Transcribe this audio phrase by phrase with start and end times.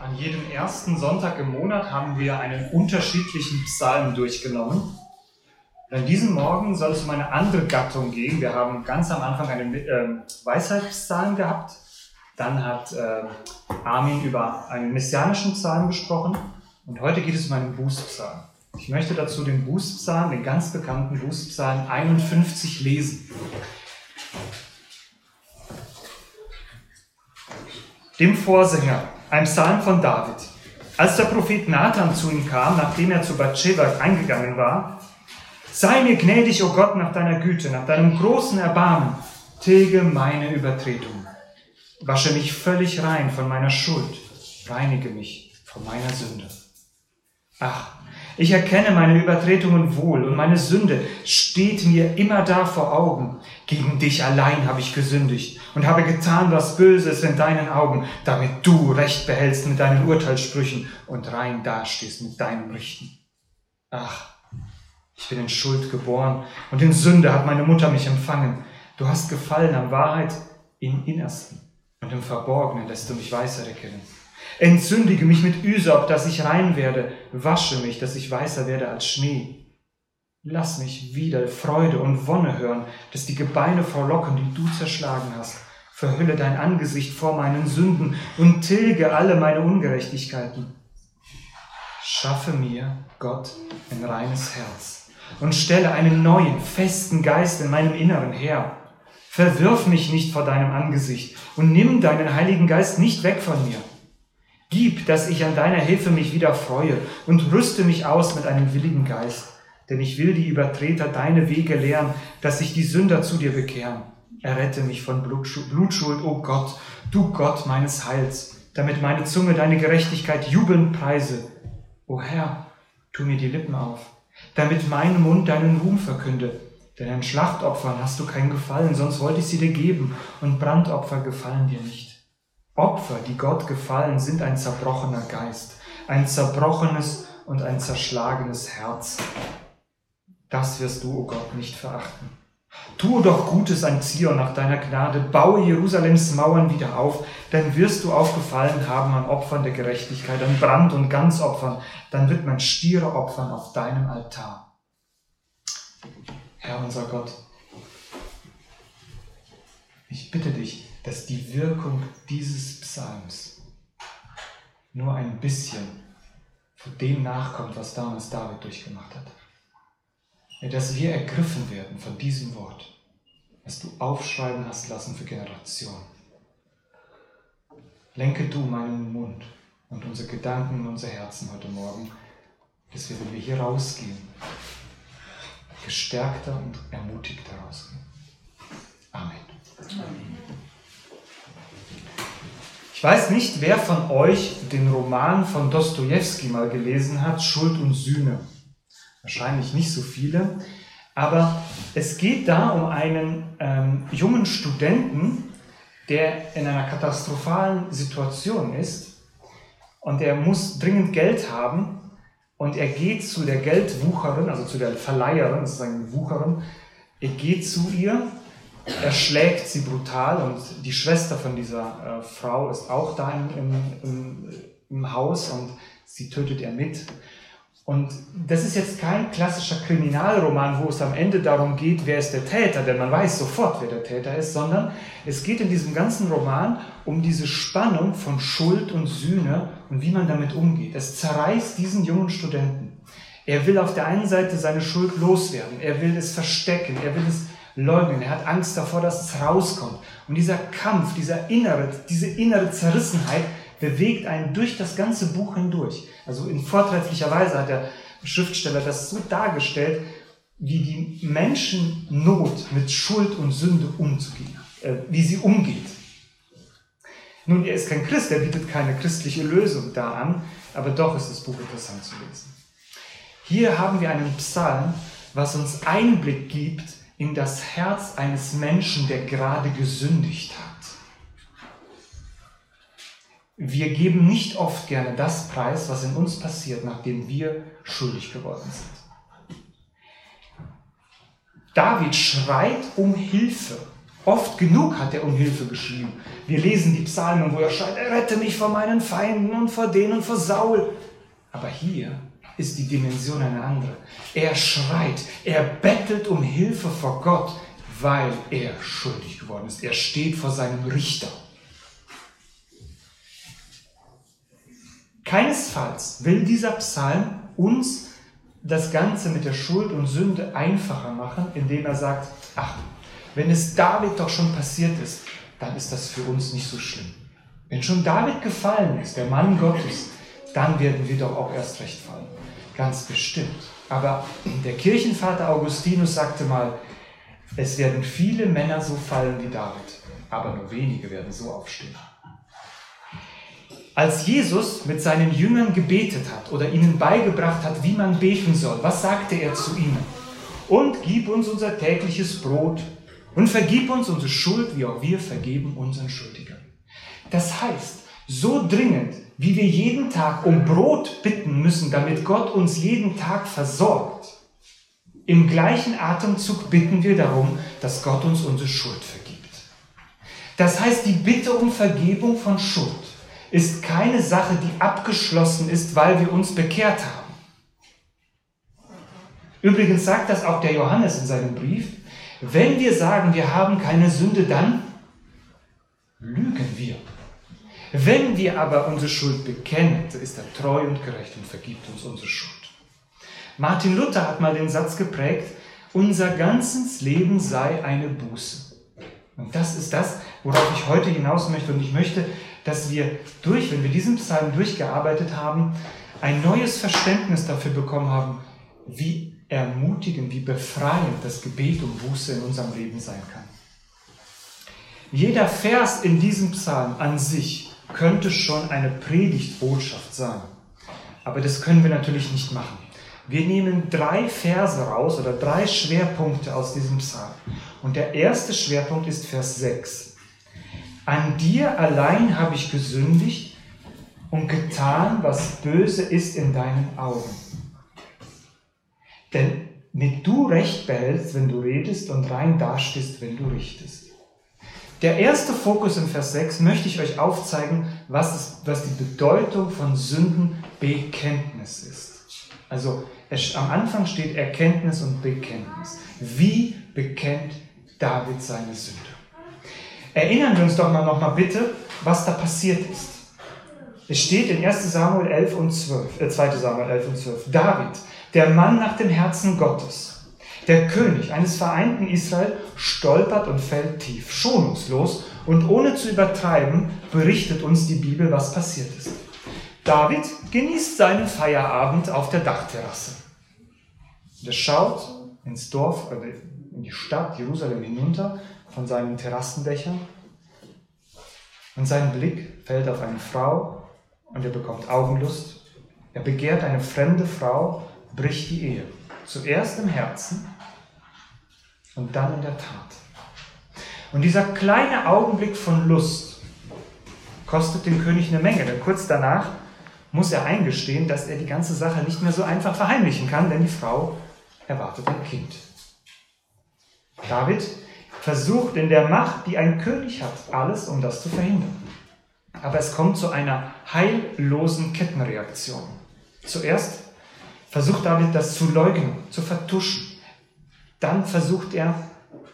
[0.00, 4.98] An jedem ersten Sonntag im Monat haben wir einen unterschiedlichen Psalm durchgenommen.
[5.90, 8.40] An diesem Morgen soll es um eine andere Gattung gehen.
[8.40, 11.76] Wir haben ganz am Anfang einen äh, Weisheitspsalm gehabt.
[12.38, 13.24] Dann hat äh,
[13.84, 16.38] Armin über einen messianischen Psalm gesprochen.
[16.86, 18.40] Und heute geht es um einen Bußpsalm.
[18.78, 23.30] Ich möchte dazu den Bußpsalm, den ganz bekannten Bußpsalm 51 lesen.
[28.18, 30.36] Dem Vorsänger, ein Psalm von David.
[30.96, 35.00] Als der Prophet Nathan zu ihm kam, nachdem er zu Bathsheba eingegangen war,
[35.72, 39.14] sei mir gnädig, o oh Gott, nach deiner Güte, nach deinem großen Erbarmen,
[39.60, 41.26] tilge meine Übertretung.
[42.02, 44.16] Wasche mich völlig rein von meiner Schuld,
[44.68, 46.48] reinige mich von meiner Sünde.
[47.60, 47.99] Ach,
[48.40, 53.38] ich erkenne meine Übertretungen wohl und meine Sünde steht mir immer da vor Augen.
[53.66, 58.66] Gegen dich allein habe ich gesündigt und habe getan, was Böses in deinen Augen, damit
[58.66, 63.10] du Recht behältst mit deinen Urteilssprüchen und rein dastehst mit deinem Richten.
[63.90, 64.30] Ach,
[65.14, 68.64] ich bin in Schuld geboren und in Sünde hat meine Mutter mich empfangen.
[68.96, 70.34] Du hast gefallen an Wahrheit
[70.78, 71.60] im Innersten
[72.00, 74.00] und im Verborgenen lässt du mich weisser erkennen.
[74.60, 77.12] Entzündige mich mit Üsop, dass ich rein werde.
[77.32, 79.64] Wasche mich, dass ich weißer werde als Schnee.
[80.42, 85.62] Lass mich wieder Freude und Wonne hören, dass die Gebeine verlocken, die du zerschlagen hast.
[85.94, 90.74] Verhülle dein Angesicht vor meinen Sünden und tilge alle meine Ungerechtigkeiten.
[92.02, 93.50] Schaffe mir, Gott,
[93.90, 98.76] ein reines Herz und stelle einen neuen, festen Geist in meinem Inneren her.
[99.30, 103.78] Verwirf mich nicht vor deinem Angesicht und nimm deinen Heiligen Geist nicht weg von mir.
[104.70, 108.72] Gib, dass ich an deiner Hilfe mich wieder freue und rüste mich aus mit einem
[108.72, 109.48] willigen Geist.
[109.88, 114.02] Denn ich will die Übertreter deine Wege lehren, dass sich die Sünder zu dir bekehren.
[114.42, 116.78] Errette mich von Blutschuld, o oh Gott,
[117.10, 121.48] du Gott meines Heils, damit meine Zunge deine Gerechtigkeit jubelnd preise.
[122.06, 122.66] O Herr,
[123.12, 123.98] tu mir die Lippen auf,
[124.54, 126.60] damit mein Mund deinen Ruhm verkünde.
[126.98, 131.20] Denn an Schlachtopfern hast du kein Gefallen, sonst wollte ich sie dir geben, und Brandopfer
[131.20, 132.09] gefallen dir nicht.
[132.74, 135.74] Opfer, die Gott gefallen, sind ein zerbrochener Geist,
[136.08, 139.18] ein zerbrochenes und ein zerschlagenes Herz.
[140.48, 142.30] Das wirst du, o oh Gott, nicht verachten.
[142.98, 148.04] Tue doch Gutes an Zion nach deiner Gnade, baue Jerusalems Mauern wieder auf, dann wirst
[148.04, 152.60] du auch gefallen haben an Opfern der Gerechtigkeit, an Brand- und Ganzopfern, dann wird man
[152.60, 154.76] Stiere opfern auf deinem Altar.
[156.58, 157.32] Herr unser Gott,
[160.08, 163.62] ich bitte dich, dass die Wirkung dieses Psalms
[164.92, 166.00] nur ein bisschen
[166.76, 169.26] von dem nachkommt, was damals David durchgemacht hat.
[170.60, 172.92] Ja, dass wir ergriffen werden von diesem Wort,
[173.64, 176.04] was du aufschreiben hast lassen für Generationen.
[178.14, 179.44] Lenke du meinen Mund
[179.88, 182.10] und unsere Gedanken und unser Herzen heute Morgen,
[182.92, 184.18] dass wir, wenn wir hier rausgehen,
[185.84, 188.04] gestärkter und ermutigter rausgehen.
[189.12, 189.36] Amen.
[189.78, 190.69] Amen.
[193.00, 197.94] Ich weiß nicht, wer von euch den Roman von Dostoevsky mal gelesen hat, Schuld und
[197.94, 198.40] Sühne.
[199.22, 200.58] Wahrscheinlich nicht so viele.
[201.14, 201.62] Aber
[201.94, 205.44] es geht da um einen ähm, jungen Studenten,
[206.10, 209.22] der in einer katastrophalen Situation ist
[210.00, 212.00] und er muss dringend Geld haben
[212.58, 216.62] und er geht zu der Geldwucherin, also zu der Verleiherin, sozusagen Wucherin,
[217.18, 218.30] er geht zu ihr
[218.84, 223.74] er schlägt sie brutal und die Schwester von dieser äh, Frau ist auch da im,
[224.02, 224.48] im,
[224.88, 225.70] im Haus und
[226.04, 227.06] sie tötet er mit.
[227.84, 228.12] Und
[228.46, 232.44] das ist jetzt kein klassischer Kriminalroman, wo es am Ende darum geht, wer ist der
[232.44, 234.92] Täter, denn man weiß sofort, wer der Täter ist, sondern
[235.26, 240.12] es geht in diesem ganzen Roman um diese Spannung von Schuld und Sühne und wie
[240.12, 240.94] man damit umgeht.
[240.94, 243.00] Es zerreißt diesen jungen Studenten.
[243.44, 247.24] Er will auf der einen Seite seine Schuld loswerden, er will es verstecken, er will
[247.28, 247.46] es
[247.84, 248.22] leugnen.
[248.22, 249.98] Er hat Angst davor, dass es rauskommt.
[250.28, 253.44] Und dieser Kampf, dieser innere, diese innere Zerrissenheit
[253.80, 256.04] bewegt einen durch das ganze Buch hindurch.
[256.26, 257.88] Also in vortrefflicher Weise hat der
[258.22, 260.02] Schriftsteller das so dargestellt,
[260.58, 265.86] wie die Menschen Not mit Schuld und Sünde umzugehen, äh, wie sie umgeht.
[267.46, 270.42] Nun, er ist kein Christ, er bietet keine christliche Lösung da an,
[270.74, 272.52] aber doch ist das Buch interessant zu lesen.
[273.44, 274.92] Hier haben wir einen Psalm,
[275.32, 280.86] was uns Einblick gibt in das Herz eines Menschen, der gerade gesündigt hat.
[283.58, 288.70] Wir geben nicht oft gerne das Preis, was in uns passiert, nachdem wir schuldig geworden
[288.72, 289.58] sind.
[291.74, 293.76] David schreit um Hilfe
[294.24, 296.12] Oft genug hat er um Hilfe geschrien.
[296.46, 300.14] Wir lesen die Psalmen, wo er schreit, rette mich vor meinen Feinden und vor denen
[300.14, 300.92] und vor Saul.
[301.52, 302.18] Aber hier
[302.60, 303.96] ist die Dimension eine andere.
[304.34, 307.58] Er schreit, er bettelt um Hilfe vor Gott,
[308.00, 309.82] weil er schuldig geworden ist.
[309.82, 311.28] Er steht vor seinem Richter.
[315.24, 318.08] Keinesfalls will dieser Psalm uns
[318.62, 322.74] das Ganze mit der Schuld und Sünde einfacher machen, indem er sagt, ach,
[323.34, 325.20] wenn es David doch schon passiert ist,
[325.58, 327.14] dann ist das für uns nicht so schlimm.
[327.68, 330.10] Wenn schon David gefallen ist, der Mann Gottes,
[330.52, 332.26] dann werden wir doch auch erst recht fallen.
[332.76, 333.62] Ganz bestimmt.
[333.88, 334.24] Aber
[334.64, 336.78] der Kirchenvater Augustinus sagte mal,
[337.56, 340.00] es werden viele Männer so fallen wie David,
[340.30, 341.94] aber nur wenige werden so aufstehen.
[343.94, 348.78] Als Jesus mit seinen Jüngern gebetet hat oder ihnen beigebracht hat, wie man beten soll,
[348.82, 349.98] was sagte er zu ihnen?
[350.68, 352.80] Und gib uns unser tägliches Brot
[353.34, 356.60] und vergib uns unsere Schuld, wie auch wir vergeben unseren Schuldigern.
[357.30, 362.76] Das heißt, so dringend, wie wir jeden Tag um Brot bitten müssen, damit Gott uns
[362.76, 364.28] jeden Tag versorgt,
[365.24, 369.48] im gleichen Atemzug bitten wir darum, dass Gott uns unsere Schuld vergibt.
[370.58, 372.92] Das heißt, die Bitte um Vergebung von Schuld
[373.50, 377.34] ist keine Sache, die abgeschlossen ist, weil wir uns bekehrt haben.
[379.62, 381.88] Übrigens sagt das auch der Johannes in seinem Brief,
[382.42, 384.82] wenn wir sagen, wir haben keine Sünde, dann
[386.18, 386.96] lügen wir.
[387.92, 392.04] Wenn wir aber unsere Schuld bekennen, so ist er treu und gerecht und vergibt uns
[392.04, 392.52] unsere Schuld.
[393.58, 395.54] Martin Luther hat mal den Satz geprägt,
[395.92, 398.76] unser ganzes Leben sei eine Buße.
[399.36, 401.72] Und das ist das, worauf ich heute hinaus möchte.
[401.72, 402.24] Und ich möchte,
[402.64, 405.74] dass wir durch, wenn wir diesen Psalm durchgearbeitet haben,
[406.20, 408.38] ein neues Verständnis dafür bekommen haben,
[408.86, 413.44] wie ermutigend, wie befreiend das Gebet um Buße in unserem Leben sein kann.
[415.10, 420.40] Jeder Vers in diesem Psalm an sich könnte schon eine Predigtbotschaft sein.
[421.24, 422.78] Aber das können wir natürlich nicht machen.
[423.28, 427.30] Wir nehmen drei Verse raus oder drei Schwerpunkte aus diesem Psalm.
[427.82, 430.16] Und der erste Schwerpunkt ist Vers 6.
[431.06, 433.56] An dir allein habe ich gesündigt
[434.30, 437.30] und getan, was böse ist in deinen Augen.
[439.32, 444.09] Denn mit du Recht behältst, wenn du redest und rein dastehst, wenn du richtest.
[445.02, 449.70] Der erste Fokus in Vers 6 möchte ich euch aufzeigen, was, ist, was die Bedeutung
[449.70, 452.20] von Sündenbekenntnis ist.
[452.68, 455.98] Also es, am Anfang steht Erkenntnis und Bekenntnis.
[456.20, 457.54] Wie bekennt
[457.98, 459.00] David seine Sünde?
[460.12, 461.70] Erinnern wir uns doch mal noch mal bitte,
[462.02, 463.08] was da passiert ist.
[464.06, 467.50] Es steht in 1 Samuel 11 und 12, äh 2 Samuel 11 und 12.
[467.50, 467.98] David,
[468.34, 470.19] der Mann nach dem Herzen Gottes,
[470.68, 477.62] der König eines vereinten Israel, stolpert und fällt tief, schonungslos und ohne zu übertreiben, berichtet
[477.62, 479.10] uns die Bibel, was passiert ist.
[479.84, 483.12] David genießt seinen Feierabend auf der Dachterrasse.
[484.44, 485.08] Er schaut
[485.44, 486.12] ins Dorf,
[486.72, 489.98] in die Stadt Jerusalem hinunter von seinen Terrassendächern
[491.76, 493.82] und sein Blick fällt auf eine Frau
[494.26, 495.62] und er bekommt Augenlust.
[496.12, 497.82] Er begehrt eine fremde Frau,
[498.14, 498.82] bricht die Ehe.
[499.30, 500.44] Zuerst im Herzen
[501.94, 502.96] und dann in der Tat.
[504.10, 506.40] Und dieser kleine Augenblick von Lust
[507.46, 509.50] kostet dem König eine Menge, denn kurz danach
[510.10, 513.62] muss er eingestehen, dass er die ganze Sache nicht mehr so einfach verheimlichen kann, denn
[513.62, 514.16] die Frau
[514.66, 515.54] erwartet ein Kind.
[517.28, 517.64] David
[518.22, 521.76] versucht in der Macht, die ein König hat, alles, um das zu verhindern.
[522.60, 525.84] Aber es kommt zu einer heillosen Kettenreaktion.
[526.44, 527.09] Zuerst
[527.70, 530.02] versucht David das zu leugnen, zu vertuschen.
[530.98, 531.94] Dann versucht er,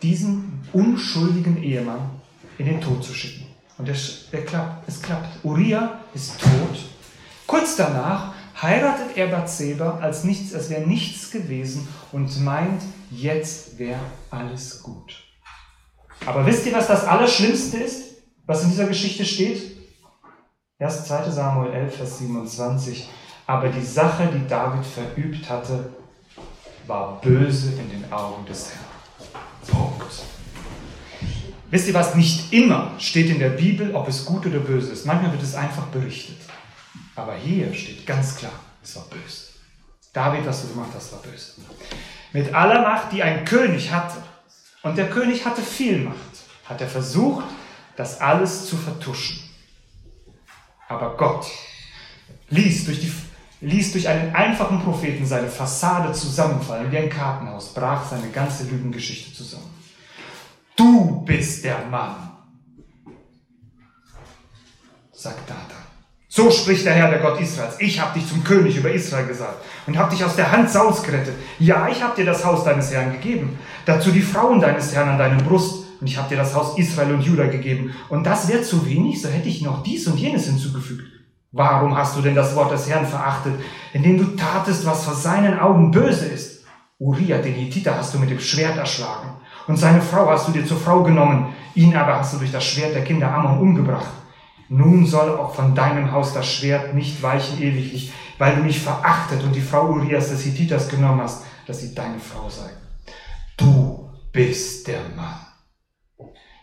[0.03, 2.11] diesen unschuldigen Ehemann
[2.59, 3.47] in den Tod zu schicken.
[3.79, 5.45] Und es, klappt, es klappt.
[5.45, 6.85] Uriah ist tot.
[7.47, 14.01] Kurz danach heiratet er Bathseba, als, nichts, als wäre nichts gewesen und meint, jetzt wäre
[14.31, 15.25] alles gut.
[16.25, 19.77] Aber wisst ihr, was das Allerschlimmste ist, was in dieser Geschichte steht?
[20.79, 23.09] Erst 2 Samuel 11, Vers 27.
[23.47, 25.91] Aber die Sache, die David verübt hatte,
[26.87, 28.85] war böse in den Augen des Herrn.
[29.67, 30.23] Punkt.
[31.71, 32.15] Wisst ihr was?
[32.15, 35.07] Nicht immer steht in der Bibel, ob es gut oder böse ist.
[35.07, 36.37] Manchmal wird es einfach berichtet.
[37.15, 39.47] Aber hier steht ganz klar, es war böse.
[40.12, 41.53] David, was du gemacht hast, war böse.
[42.33, 44.23] Mit aller Macht, die ein König hatte,
[44.83, 46.17] und der König hatte viel Macht,
[46.65, 47.45] hat er versucht,
[47.97, 49.43] das alles zu vertuschen.
[50.88, 51.47] Aber Gott
[52.50, 53.12] ließ durch, die,
[53.61, 59.33] ließ durch einen einfachen Propheten seine Fassade zusammenfallen wie ein Kartenhaus, brach seine ganze Lügengeschichte
[59.33, 59.71] zusammen.
[60.77, 62.17] Du bist der Mann,
[65.13, 65.87] sagt Nathan.
[66.29, 67.77] So spricht der Herr, der Gott Israels.
[67.79, 71.03] Ich habe dich zum König über Israel gesagt und habe dich aus der Hand Sauls
[71.03, 71.35] gerettet.
[71.59, 73.59] Ja, ich habe dir das Haus deines Herrn gegeben.
[73.87, 75.87] Dazu die Frauen deines Herrn an deinem Brust.
[75.99, 77.95] Und ich habe dir das Haus Israel und Juda gegeben.
[78.11, 81.16] Und das wäre zu wenig, so hätte ich noch dies und jenes hinzugefügt.
[81.57, 83.55] Warum hast du denn das Wort des Herrn verachtet,
[83.95, 86.67] indem du tatest, was vor seinen Augen böse ist?
[86.99, 89.31] Uriah, den Hittiter, hast du mit dem Schwert erschlagen.
[89.67, 91.55] Und seine Frau hast du dir zur Frau genommen.
[91.75, 94.13] Ihn aber hast du durch das Schwert der Kinder Ammon umgebracht.
[94.69, 99.43] Nun soll auch von deinem Haus das Schwert nicht weichen ewiglich, weil du mich verachtet
[99.43, 102.69] und die Frau Urias des Hittiters genommen hast, dass sie deine Frau sei.
[103.57, 105.41] Du bist der Mann.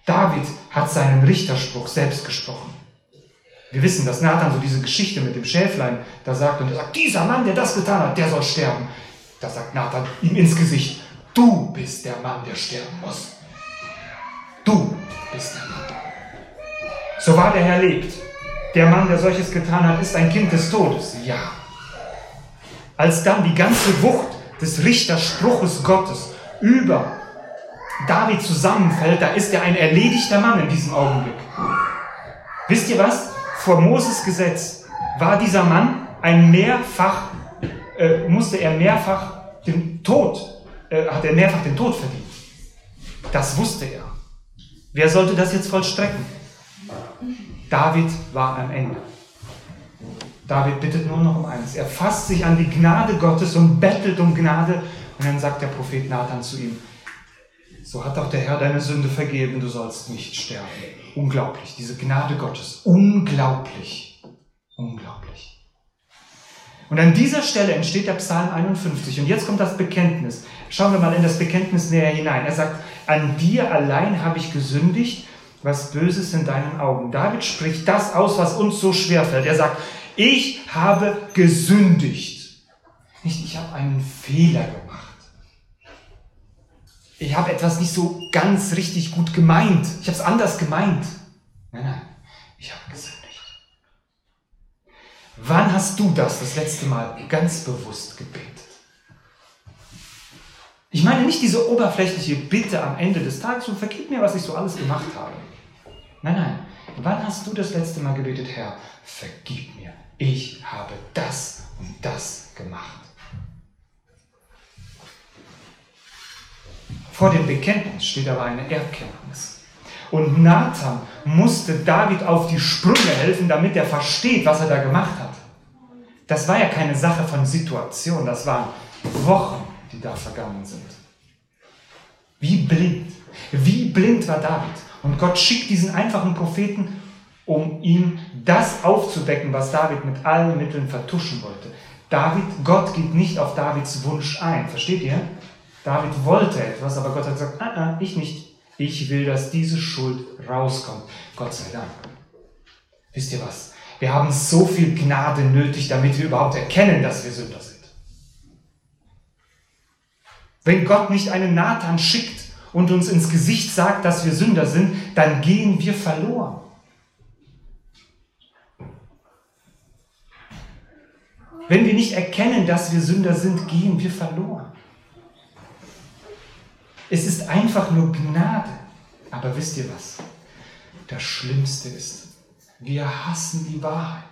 [0.05, 2.82] David hat seinen Richterspruch selbst gesprochen.
[3.73, 6.95] Wir wissen, dass Nathan so diese Geschichte mit dem Schäflein da sagt und er sagt,
[6.95, 8.87] dieser Mann, der das getan hat, der soll sterben.
[9.41, 11.01] Da sagt Nathan ihm ins Gesicht,
[11.33, 13.31] du bist der Mann, der sterben muss.
[14.63, 14.95] Du
[15.33, 15.85] bist der Mann.
[17.19, 18.13] So wahr der Herr lebt.
[18.75, 21.15] Der Mann, der solches getan hat, ist ein Kind des Todes.
[21.25, 21.51] Ja.
[22.95, 24.27] Als dann die ganze Wucht
[24.61, 26.29] des Richterspruches Gottes
[26.61, 27.11] über
[28.07, 31.37] David zusammenfällt, da ist er ein erledigter Mann in diesem Augenblick.
[32.67, 33.32] Wisst ihr was?
[33.63, 34.83] Vor Moses Gesetz
[35.19, 37.29] war dieser Mann ein mehrfach,
[37.97, 40.37] äh, musste er mehrfach den Tod,
[40.89, 42.25] äh, hat er mehrfach den Tod verdient.
[43.31, 44.03] Das wusste er.
[44.91, 46.25] Wer sollte das jetzt vollstrecken?
[47.69, 48.97] David war am Ende.
[50.45, 51.75] David bittet nur noch um eines.
[51.75, 54.83] Er fasst sich an die Gnade Gottes und bettelt um Gnade.
[55.17, 56.77] Und dann sagt der Prophet Nathan zu ihm,
[57.93, 60.65] so hat auch der Herr deine Sünde vergeben, du sollst nicht sterben.
[61.13, 62.81] Unglaublich, diese Gnade Gottes.
[62.85, 64.19] Unglaublich.
[64.75, 65.63] Unglaublich.
[66.89, 69.19] Und an dieser Stelle entsteht der Psalm 51.
[69.19, 70.45] Und jetzt kommt das Bekenntnis.
[70.71, 72.47] Schauen wir mal in das Bekenntnis näher hinein.
[72.47, 75.27] Er sagt, an dir allein habe ich gesündigt
[75.61, 77.11] was Böses in deinen Augen.
[77.11, 79.45] David spricht das aus, was uns so schwer fällt.
[79.45, 79.77] Er sagt,
[80.15, 82.57] ich habe gesündigt.
[83.23, 84.82] Nicht, ich habe einen Fehler gemacht.
[87.23, 89.87] Ich habe etwas nicht so ganz richtig gut gemeint.
[90.01, 91.05] Ich habe es anders gemeint.
[91.71, 92.01] Nein, nein,
[92.57, 93.39] ich habe gesündigt.
[95.37, 98.67] Wann hast du das das letzte Mal ganz bewusst gebetet?
[100.91, 104.41] Ich meine nicht diese oberflächliche Bitte am Ende des Tages und vergib mir, was ich
[104.41, 105.31] so alles gemacht habe.
[106.23, 106.59] Nein, nein.
[106.97, 112.49] Wann hast du das letzte Mal gebetet, Herr, vergib mir, ich habe das und das
[112.53, 113.02] gemacht?
[117.13, 119.59] Vor dem Bekenntnis steht aber eine Erkenntnis.
[120.09, 125.19] Und Nathan musste David auf die Sprünge helfen, damit er versteht, was er da gemacht
[125.19, 125.33] hat.
[126.25, 128.65] Das war ja keine Sache von Situation, das waren
[129.25, 130.81] Wochen, die da vergangen sind.
[132.39, 133.11] Wie blind,
[133.51, 134.75] wie blind war David?
[135.03, 136.99] Und Gott schickt diesen einfachen Propheten,
[137.45, 141.71] um ihm das aufzudecken, was David mit allen Mitteln vertuschen wollte.
[142.09, 144.67] David, Gott geht nicht auf Davids Wunsch ein.
[144.67, 145.21] Versteht ihr?
[145.83, 148.55] David wollte etwas, aber Gott hat gesagt, ah, ah, ich nicht.
[148.77, 151.03] Ich will, dass diese Schuld rauskommt.
[151.35, 151.89] Gott sei Dank.
[153.13, 153.73] Wisst ihr was?
[153.99, 157.79] Wir haben so viel Gnade nötig, damit wir überhaupt erkennen, dass wir Sünder sind.
[160.63, 164.95] Wenn Gott nicht einen Nathan schickt, und uns ins Gesicht sagt, dass wir Sünder sind,
[165.15, 166.59] dann gehen wir verloren.
[171.69, 174.71] Wenn wir nicht erkennen, dass wir Sünder sind, gehen wir verloren.
[177.13, 178.71] Es ist einfach nur Gnade.
[179.29, 180.17] Aber wisst ihr was?
[181.07, 182.29] Das Schlimmste ist,
[182.79, 184.23] wir hassen die Wahrheit.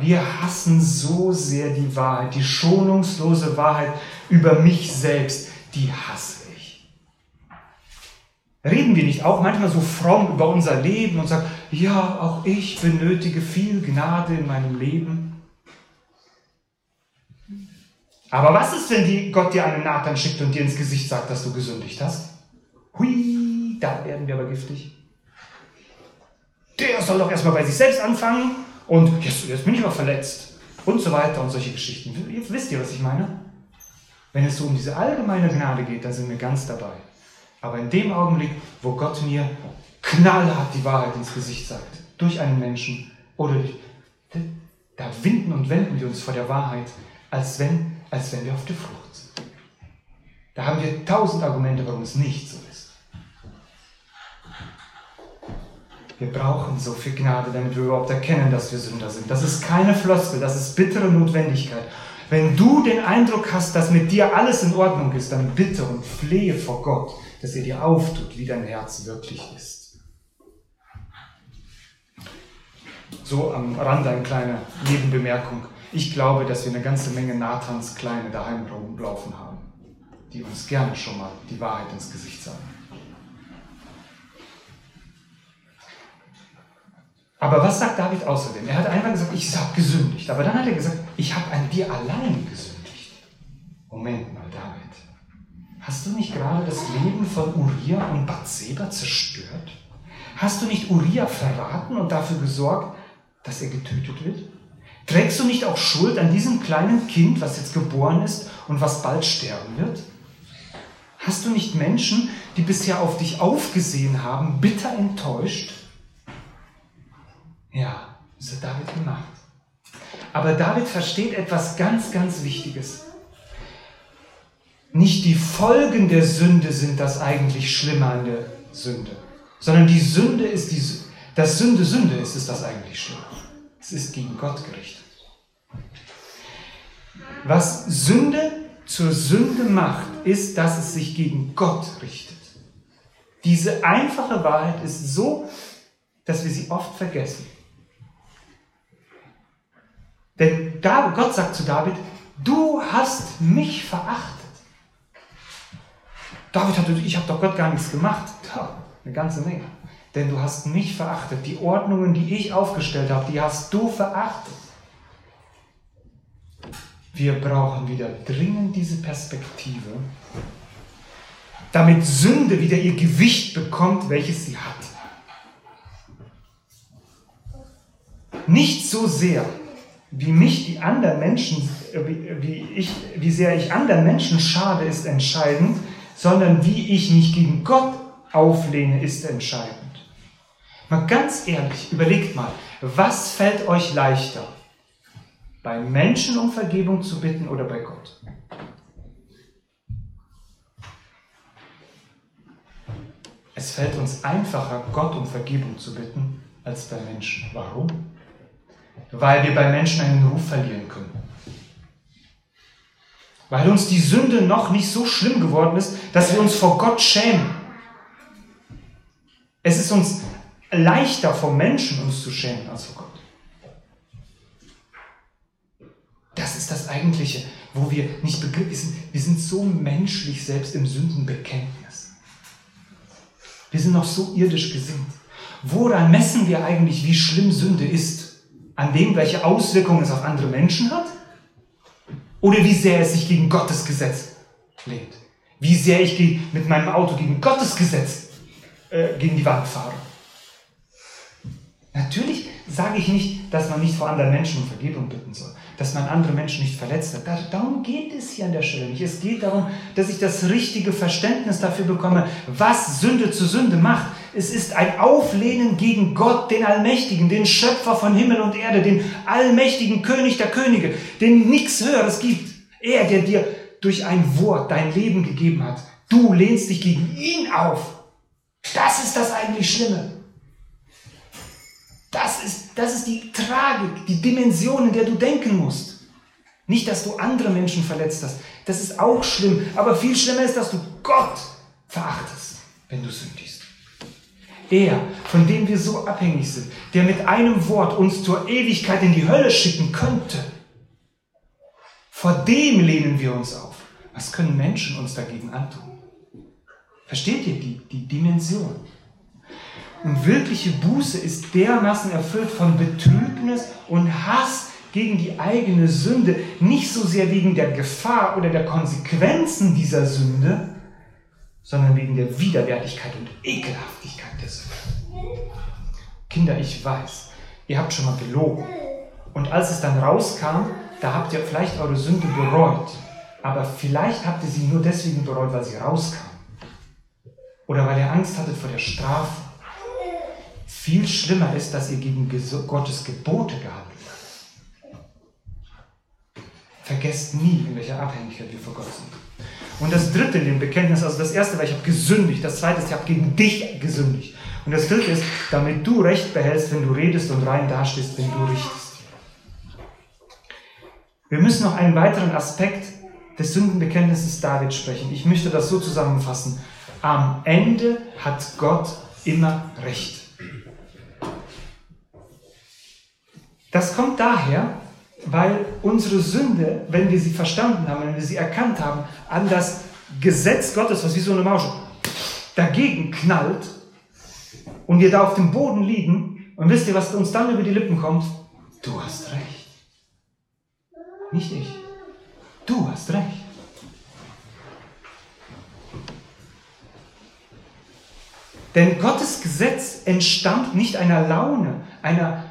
[0.00, 3.92] Wir hassen so sehr die Wahrheit, die schonungslose Wahrheit
[4.28, 6.48] über mich selbst, die hasse
[8.64, 12.80] Reden wir nicht auch manchmal so fromm über unser Leben und sagen, ja, auch ich
[12.80, 15.27] benötige viel Gnade in meinem Leben?
[18.30, 21.30] Aber was ist, wenn die, Gott dir einen Nathan schickt und dir ins Gesicht sagt,
[21.30, 22.30] dass du gesündigt hast?
[22.98, 24.92] Hui, da werden wir aber giftig.
[26.78, 28.56] Der soll doch erstmal bei sich selbst anfangen
[28.86, 32.14] und jetzt, jetzt bin ich aber verletzt und so weiter und solche Geschichten.
[32.48, 33.40] Wisst ihr, was ich meine?
[34.32, 36.92] Wenn es so um diese allgemeine Gnade geht, dann sind wir ganz dabei.
[37.60, 38.50] Aber in dem Augenblick,
[38.82, 39.48] wo Gott mir
[40.02, 43.74] knallhart die Wahrheit ins Gesicht sagt, durch einen Menschen oder durch,
[44.96, 46.86] da winden und wenden wir uns vor der Wahrheit,
[47.30, 49.46] als wenn, als wenn wir auf der Flucht sind.
[50.54, 52.90] Da haben wir tausend Argumente, warum es nicht so ist.
[56.18, 59.30] Wir brauchen so viel Gnade, damit wir überhaupt erkennen, dass wir Sünder sind.
[59.30, 61.84] Das ist keine Floskel, das ist bittere Notwendigkeit.
[62.28, 66.04] Wenn du den Eindruck hast, dass mit dir alles in Ordnung ist, dann bitte und
[66.04, 69.98] flehe vor Gott, dass er dir auftut, wie dein Herz wirklich ist.
[73.22, 74.58] So am Rande eine kleine
[74.90, 75.66] Nebenbemerkung.
[75.92, 79.58] Ich glaube, dass wir eine ganze Menge Nathans Kleine daheim rumlaufen haben,
[80.32, 82.58] die uns gerne schon mal die Wahrheit ins Gesicht sagen.
[87.40, 88.66] Aber was sagt David außerdem?
[88.66, 90.28] Er hat einmal gesagt, ich habe gesündigt.
[90.28, 93.12] Aber dann hat er gesagt, ich habe an dir allein gesündigt.
[93.88, 94.88] Moment mal, David.
[95.80, 99.70] Hast du nicht gerade das Leben von Uriah und Bathseba zerstört?
[100.36, 102.98] Hast du nicht Uriah verraten und dafür gesorgt,
[103.44, 104.57] dass er getötet wird?
[105.08, 109.02] Trägst du nicht auch Schuld an diesem kleinen Kind, was jetzt geboren ist und was
[109.02, 110.02] bald sterben wird?
[111.18, 115.72] Hast du nicht Menschen, die bisher auf dich aufgesehen haben, bitter enttäuscht?
[117.72, 119.24] Ja, das hat David gemacht.
[120.34, 123.06] Aber David versteht etwas ganz, ganz Wichtiges.
[124.92, 129.12] Nicht die Folgen der Sünde sind das eigentlich Schlimme an der Sünde,
[129.58, 130.82] sondern die Sünde ist die,
[131.34, 133.37] dass Sünde Sünde ist, ist das eigentlich Schlimme.
[133.88, 135.02] Es ist gegen Gott gerichtet.
[137.44, 142.36] Was Sünde zur Sünde macht, ist, dass es sich gegen Gott richtet.
[143.44, 145.48] Diese einfache Wahrheit ist so,
[146.26, 147.46] dass wir sie oft vergessen.
[150.38, 151.94] Denn Gott sagt zu David,
[152.44, 154.50] du hast mich verachtet.
[156.52, 158.34] David hat, ich habe doch Gott gar nichts gemacht.
[158.54, 159.64] Ja, eine ganze Menge.
[160.14, 161.46] Denn du hast mich verachtet.
[161.46, 164.54] Die Ordnungen, die ich aufgestellt habe, die hast du verachtet.
[167.12, 169.90] Wir brauchen wieder dringend diese Perspektive,
[171.72, 174.76] damit Sünde wieder ihr Gewicht bekommt, welches sie hat.
[178.46, 179.44] Nicht so sehr,
[180.10, 181.68] wie mich die anderen Menschen,
[182.40, 185.76] wie, ich, wie sehr ich anderen Menschen schade, ist entscheidend,
[186.16, 187.94] sondern wie ich mich gegen Gott
[188.32, 189.77] auflehne, ist entscheidend.
[190.88, 194.46] Mal ganz ehrlich, überlegt mal, was fällt euch leichter?
[195.62, 198.20] Bei Menschen um Vergebung zu bitten oder bei Gott?
[203.54, 207.50] Es fällt uns einfacher, Gott um Vergebung zu bitten, als bei Menschen.
[207.52, 207.88] Warum?
[209.12, 211.10] weil wir bei Menschen einen Ruf verlieren können.
[213.48, 217.00] Weil uns die Sünde noch nicht so schlimm geworden ist, dass wir uns vor Gott
[217.00, 217.50] schämen.
[219.62, 220.22] Es ist uns
[220.70, 223.08] leichter vor Menschen uns zu schämen als vor Gott.
[226.34, 228.94] Das ist das Eigentliche, wo wir nicht begriffen sind.
[229.12, 232.12] Wir sind so menschlich selbst im Sündenbekenntnis.
[233.70, 235.12] Wir sind noch so irdisch gesinnt.
[235.64, 238.28] Woran messen wir eigentlich, wie schlimm Sünde ist?
[238.78, 241.06] an dem, welche Auswirkungen es auf andere Menschen hat?
[242.40, 244.36] Oder wie sehr es sich gegen Gottes Gesetz
[244.86, 245.14] lehnt?
[245.58, 246.16] Wie sehr ich
[246.52, 248.28] mit meinem Auto gegen Gottes Gesetz
[248.90, 249.94] äh, gegen die Wand fahre?
[251.94, 255.94] Natürlich sage ich nicht, dass man nicht vor anderen Menschen um Vergebung bitten soll, dass
[255.94, 257.52] man andere Menschen nicht verletzt hat.
[257.52, 259.00] Darum geht es hier an der Stelle nicht.
[259.00, 264.06] Es geht darum, dass ich das richtige Verständnis dafür bekomme, was Sünde zu Sünde macht.
[264.34, 269.02] Es ist ein Auflehnen gegen Gott, den Allmächtigen, den Schöpfer von Himmel und Erde, den
[269.24, 272.50] allmächtigen König der Könige, den nichts Höheres gibt.
[272.80, 273.44] Er, der dir
[273.80, 275.80] durch ein Wort dein Leben gegeben hat.
[276.08, 278.04] Du lehnst dich gegen ihn auf.
[278.74, 280.17] Das ist das eigentlich Schlimme.
[282.20, 286.00] Das ist, das ist die Tragik, die Dimension, in der du denken musst.
[286.66, 288.40] Nicht, dass du andere Menschen verletzt hast.
[288.64, 289.68] Das ist auch schlimm.
[289.76, 291.38] Aber viel schlimmer ist, dass du Gott
[291.86, 292.56] verachtest,
[292.88, 293.62] wenn du sündigst.
[294.68, 299.14] Er, von dem wir so abhängig sind, der mit einem Wort uns zur Ewigkeit in
[299.14, 300.44] die Hölle schicken könnte,
[302.10, 303.76] vor dem lehnen wir uns auf.
[304.12, 306.02] Was können Menschen uns dagegen antun?
[307.06, 308.74] Versteht ihr die, die Dimension?
[310.04, 316.90] Und wirkliche Buße ist dermaßen erfüllt von Betrübnis und Hass gegen die eigene Sünde, nicht
[316.90, 320.68] so sehr wegen der Gefahr oder der Konsequenzen dieser Sünde,
[321.62, 324.74] sondern wegen der Widerwärtigkeit und Ekelhaftigkeit der Sünde.
[326.30, 327.30] Kinder, ich weiß,
[327.66, 328.64] ihr habt schon mal gelogen.
[329.34, 332.88] Und als es dann rauskam, da habt ihr vielleicht eure Sünde bereut.
[333.42, 336.28] Aber vielleicht habt ihr sie nur deswegen bereut, weil sie rauskam.
[337.66, 339.42] Oder weil ihr Angst hattet vor der Strafe
[340.88, 342.30] viel schlimmer ist, dass ihr gegen
[342.66, 344.96] Gottes Gebote gehandelt habt.
[346.82, 349.06] Vergesst nie, in welcher Abhängigkeit wir vor Gott sind.
[349.80, 352.42] Und das dritte in dem Bekenntnis, also das erste war, ich habe gesündigt.
[352.42, 354.34] Das zweite ist, ich habe gegen dich gesündigt.
[354.64, 358.30] Und das dritte ist, damit du Recht behältst, wenn du redest und rein dastehst, wenn
[358.30, 358.96] du richtest.
[361.28, 362.86] Wir müssen noch einen weiteren Aspekt
[363.38, 365.12] des Sündenbekenntnisses David sprechen.
[365.12, 366.58] Ich möchte das so zusammenfassen.
[367.02, 368.88] am Ende hat Gott
[369.26, 370.27] immer recht.
[373.70, 374.74] Das kommt daher,
[375.26, 379.82] weil unsere Sünde, wenn wir sie verstanden haben, wenn wir sie erkannt haben, an das
[380.20, 381.64] Gesetz Gottes, was wie so eine Maus
[382.54, 383.68] dagegen knallt
[384.86, 387.70] und wir da auf dem Boden liegen und wisst ihr, was uns dann über die
[387.70, 388.24] Lippen kommt?
[388.82, 389.68] Du hast recht.
[391.30, 391.68] Nicht ich.
[392.64, 393.44] Du hast recht.
[398.74, 402.44] Denn Gottes Gesetz entstammt nicht einer Laune, einer,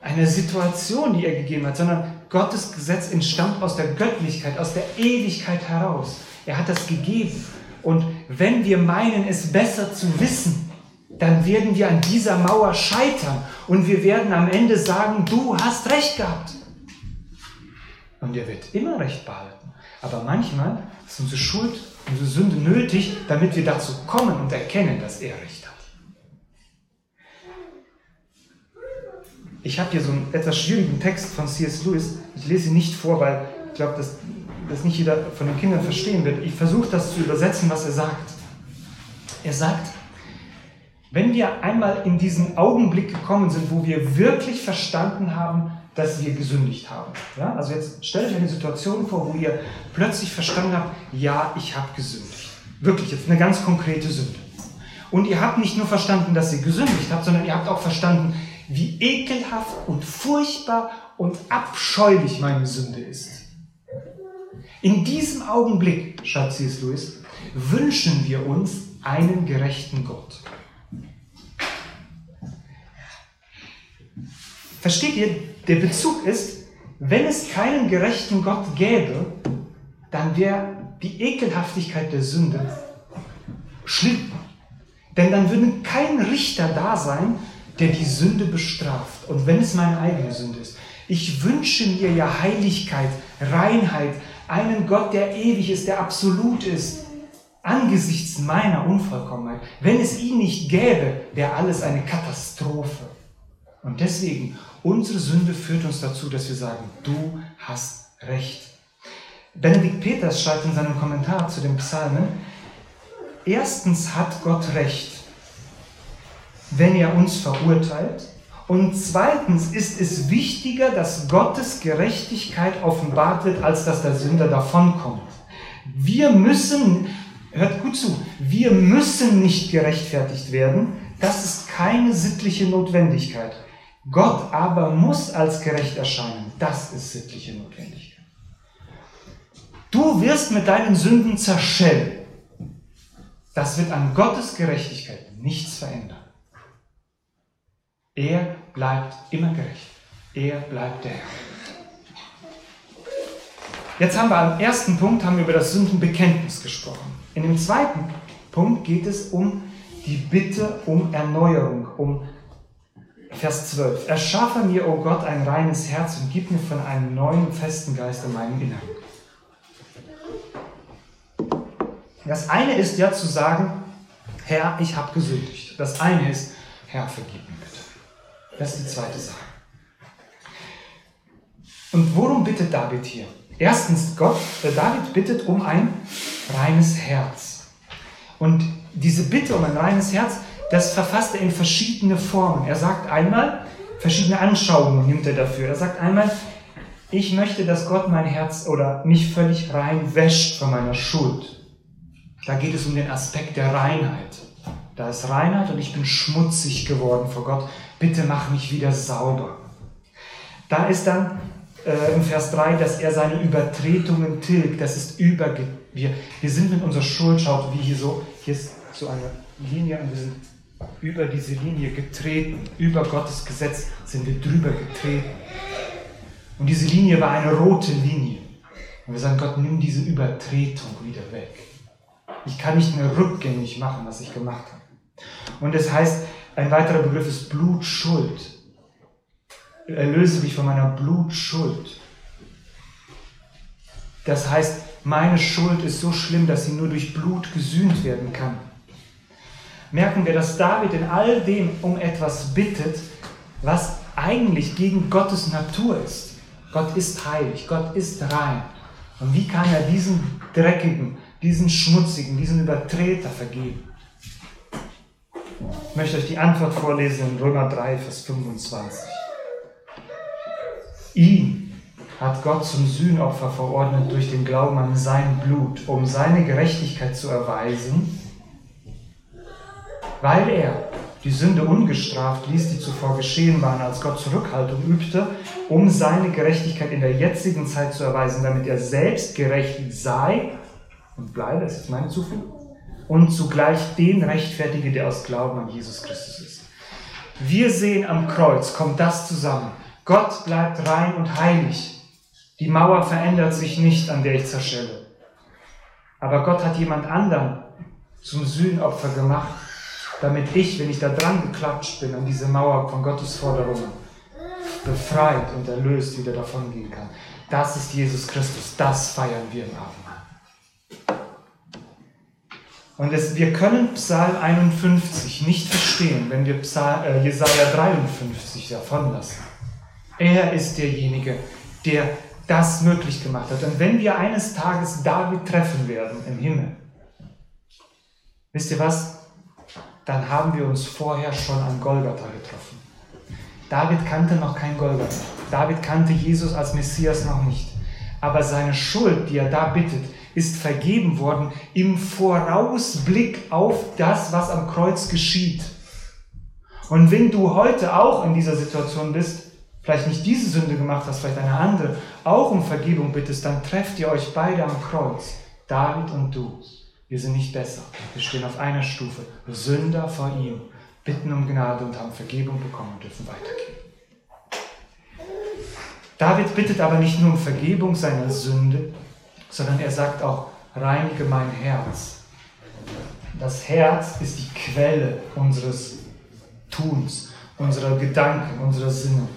[0.00, 4.84] einer Situation, die er gegeben hat, sondern Gottes Gesetz entstammt aus der Göttlichkeit, aus der
[4.96, 6.18] Ewigkeit heraus.
[6.46, 7.44] Er hat das gegeben.
[7.82, 10.70] Und wenn wir meinen, es besser zu wissen,
[11.18, 15.90] dann werden wir an dieser Mauer scheitern und wir werden am Ende sagen, du hast
[15.90, 16.52] recht gehabt.
[18.20, 19.72] Und er wird immer recht behalten.
[20.02, 21.74] Aber manchmal ist unsere Schuld,
[22.08, 25.77] unsere Sünde nötig, damit wir dazu kommen und erkennen, dass er recht hat.
[29.62, 31.84] Ich habe hier so einen etwas schwierigen Text von C.S.
[31.84, 32.18] Lewis.
[32.36, 34.16] Ich lese ihn nicht vor, weil ich glaube, dass
[34.68, 36.44] das nicht jeder von den Kindern verstehen wird.
[36.44, 38.30] Ich versuche das zu übersetzen, was er sagt.
[39.42, 39.88] Er sagt,
[41.10, 46.34] wenn wir einmal in diesen Augenblick gekommen sind, wo wir wirklich verstanden haben, dass wir
[46.34, 47.12] gesündigt haben.
[47.36, 47.54] Ja?
[47.54, 49.58] Also jetzt stellt euch eine Situation vor, wo ihr
[49.94, 52.50] plötzlich verstanden habt, ja, ich habe gesündigt.
[52.80, 54.38] Wirklich, jetzt eine ganz konkrete Sünde.
[55.10, 58.34] Und ihr habt nicht nur verstanden, dass ihr gesündigt habt, sondern ihr habt auch verstanden,
[58.68, 63.30] wie ekelhaft und furchtbar und abscheulich meine Sünde ist.
[64.82, 66.82] In diesem Augenblick, schreibt C.S.
[66.82, 67.22] Lewis,
[67.54, 70.40] wünschen wir uns einen gerechten Gott.
[74.80, 76.66] Versteht ihr, der Bezug ist,
[77.00, 79.26] wenn es keinen gerechten Gott gäbe,
[80.10, 82.60] dann wäre die Ekelhaftigkeit der Sünde
[83.84, 84.32] schlimm.
[85.16, 87.36] Denn dann würde kein Richter da sein,
[87.78, 89.28] der die Sünde bestraft.
[89.28, 90.76] Und wenn es meine eigene Sünde ist.
[91.06, 93.08] Ich wünsche mir ja Heiligkeit,
[93.40, 94.14] Reinheit,
[94.46, 97.06] einen Gott, der ewig ist, der absolut ist,
[97.62, 99.60] angesichts meiner Unvollkommenheit.
[99.80, 103.04] Wenn es ihn nicht gäbe, wäre alles eine Katastrophe.
[103.82, 108.62] Und deswegen Unsere Sünde führt uns dazu, dass wir sagen, du hast recht.
[109.54, 112.28] Benedikt Peters schreibt in seinem Kommentar zu den Psalmen,
[113.44, 115.17] erstens hat Gott recht,
[116.70, 118.28] wenn er uns verurteilt.
[118.66, 125.22] Und zweitens ist es wichtiger, dass Gottes Gerechtigkeit offenbart wird, als dass der Sünder davonkommt.
[125.94, 127.08] Wir müssen,
[127.50, 130.92] hört gut zu, wir müssen nicht gerechtfertigt werden.
[131.18, 133.52] Das ist keine sittliche Notwendigkeit.
[134.10, 136.52] Gott aber muss als gerecht erscheinen.
[136.58, 138.24] Das ist sittliche Notwendigkeit.
[139.90, 142.18] Du wirst mit deinen Sünden zerschellen.
[143.54, 146.17] Das wird an Gottes Gerechtigkeit nichts verändern.
[148.18, 149.90] Er bleibt immer gerecht.
[150.34, 151.20] Er bleibt der Herr.
[154.00, 157.12] Jetzt haben wir am ersten Punkt haben wir über das Sündenbekenntnis gesprochen.
[157.34, 158.00] In dem zweiten
[158.50, 159.62] Punkt geht es um
[160.04, 162.28] die Bitte um Erneuerung, um
[163.30, 164.08] Vers 12.
[164.08, 167.96] Erschaffe mir, o oh Gott, ein reines Herz und gib mir von einem neuen, festen
[167.96, 168.88] Geist in meinem Inneren.
[172.24, 173.70] Das eine ist ja zu sagen,
[174.44, 175.78] Herr, ich habe gesündigt.
[175.78, 176.54] Das eine ist,
[176.88, 177.57] Herr, vergib mir.
[178.58, 179.36] Das ist die zweite Sache.
[181.92, 183.26] Und worum bittet David hier?
[183.58, 185.92] Erstens, Gott, äh, David bittet um ein
[186.54, 187.66] reines Herz.
[188.38, 190.36] Und diese Bitte um ein reines Herz
[190.70, 192.68] das verfasst er in verschiedene Formen.
[192.68, 193.64] Er sagt einmal,
[193.98, 195.68] verschiedene Anschauungen nimmt er dafür.
[195.68, 196.30] Er sagt einmal,
[197.10, 201.64] ich möchte, dass Gott mein Herz oder mich völlig rein wäscht von meiner Schuld.
[202.46, 204.36] Da geht es um den Aspekt der Reinheit.
[204.94, 207.68] Da ist Reinheit und ich bin schmutzig geworden vor Gott.
[207.98, 209.58] Bitte mach mich wieder sauber.
[210.68, 211.40] Da ist dann
[211.84, 214.80] äh, im Vers 3, dass er seine Übertretungen tilgt.
[214.80, 215.56] Das ist über.
[215.92, 219.30] Wir, wir sind mit unserer Schuld, schaut, wie hier so, hier ist so eine
[219.70, 220.34] Linie und wir sind
[221.00, 225.30] über diese Linie getreten, über Gottes Gesetz sind wir drüber getreten.
[226.58, 228.38] Und diese Linie war eine rote Linie.
[229.06, 231.54] Und wir sagen, Gott, nimm diese Übertretung wieder weg.
[232.46, 234.82] Ich kann nicht mehr rückgängig machen, was ich gemacht habe.
[235.60, 236.24] Und das heißt,
[236.58, 238.58] ein weiterer Begriff ist Blutschuld.
[239.86, 242.00] Erlöse mich von meiner Blutschuld.
[244.24, 248.56] Das heißt, meine Schuld ist so schlimm, dass sie nur durch Blut gesühnt werden kann
[249.92, 252.98] merken wir, dass David in all dem um etwas bittet,
[253.62, 256.36] was eigentlich gegen Gottes Natur ist.
[256.72, 258.62] Gott ist heilig, Gott ist rein.
[259.20, 263.87] Und wie kann er diesen dreckigen, diesen Schmutzigen, diesen Übertreter vergeben?
[265.60, 269.08] Ich möchte euch die Antwort vorlesen in Römer 3, Vers 25.
[271.14, 271.72] Ihn
[272.20, 277.28] hat Gott zum Sühnopfer verordnet durch den Glauben an sein Blut, um seine Gerechtigkeit zu
[277.28, 278.20] erweisen,
[280.22, 280.90] weil er
[281.24, 285.26] die Sünde ungestraft ließ, die zuvor geschehen waren, als Gott Zurückhaltung übte,
[285.68, 290.52] um seine Gerechtigkeit in der jetzigen Zeit zu erweisen, damit er selbst gerecht sei
[291.16, 292.57] und bleibe, das ist meine Zufügung,
[293.08, 296.60] und zugleich den rechtfertige, der aus Glauben an Jesus Christus ist.
[297.40, 299.70] Wir sehen am Kreuz, kommt das zusammen.
[300.04, 302.02] Gott bleibt rein und heilig.
[302.60, 305.06] Die Mauer verändert sich nicht, an der ich zerschelle.
[306.20, 307.62] Aber Gott hat jemand anderen
[308.22, 309.54] zum Sühnopfer gemacht,
[310.20, 313.92] damit ich, wenn ich da dran geklatscht bin an diese Mauer von Gottes Forderungen,
[314.84, 317.08] befreit und erlöst wieder davon gehen kann.
[317.48, 320.07] Das ist Jesus Christus, das feiern wir im Abendmahl.
[322.98, 329.12] Und es, wir können Psalm 51 nicht verstehen, wenn wir Psalm, äh, Jesaja 53 davon
[329.12, 329.40] lassen.
[330.18, 331.38] Er ist derjenige,
[331.86, 332.08] der
[332.48, 333.62] das möglich gemacht hat.
[333.62, 336.76] Und wenn wir eines Tages David treffen werden im Himmel,
[338.52, 339.20] wisst ihr was?
[340.04, 342.80] Dann haben wir uns vorher schon an Golgatha getroffen.
[343.70, 345.22] David kannte noch kein Golgatha.
[345.52, 347.68] David kannte Jesus als Messias noch nicht.
[348.20, 350.02] Aber seine Schuld, die er da bittet,
[350.34, 355.62] ist vergeben worden im Vorausblick auf das, was am Kreuz geschieht.
[356.88, 361.20] Und wenn du heute auch in dieser Situation bist, vielleicht nicht diese Sünde gemacht hast,
[361.20, 365.34] vielleicht eine andere, auch um Vergebung bittest, dann trefft ihr euch beide am Kreuz,
[365.66, 366.62] David und du.
[367.08, 367.82] Wir sind nicht besser.
[368.12, 369.22] Wir stehen auf einer Stufe.
[369.46, 370.60] Sünder vor ihm,
[371.04, 373.78] bitten um Gnade und haben Vergebung bekommen und dürfen weitergehen.
[376.18, 378.92] David bittet aber nicht nur um Vergebung seiner Sünde,
[379.50, 382.18] sondern er sagt auch, reinige mein Herz.
[383.38, 385.98] Das Herz ist die Quelle unseres
[386.70, 389.28] Tuns, unserer Gedanken, unserer Sinne.